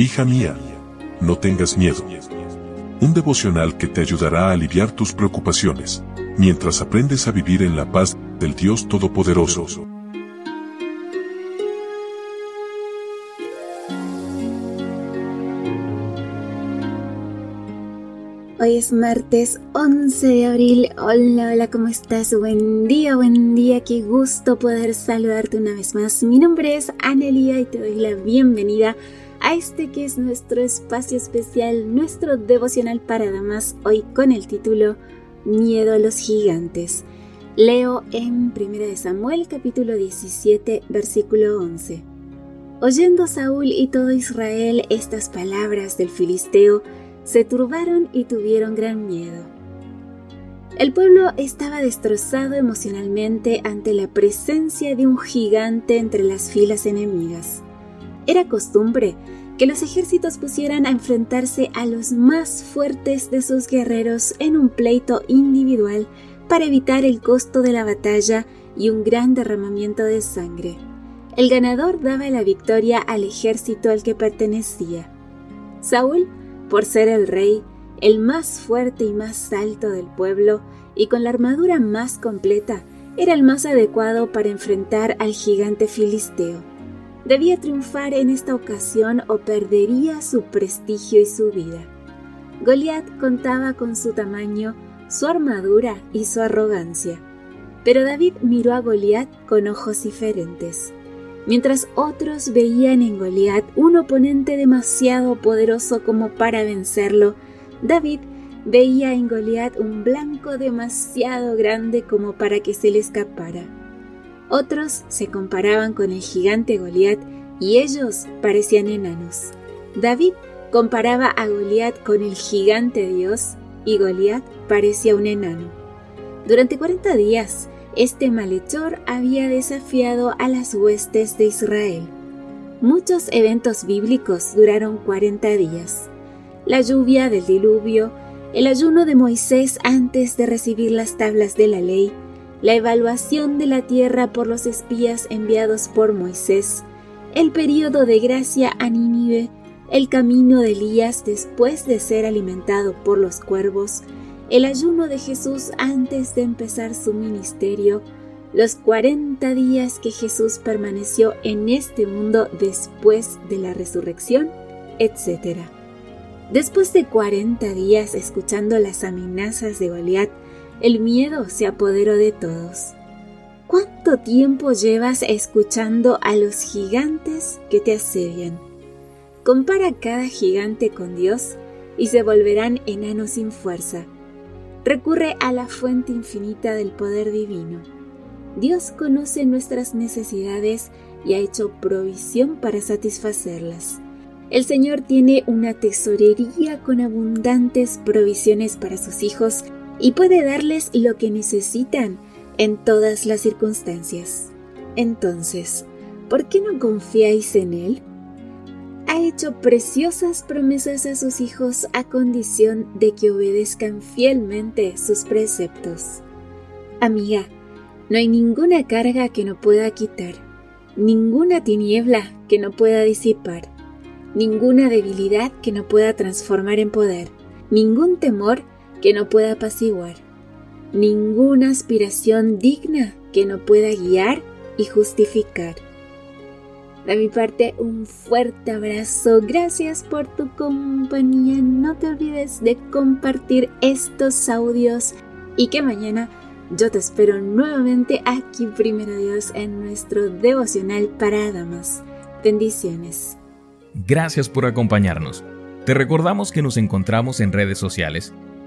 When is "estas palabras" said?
44.90-45.98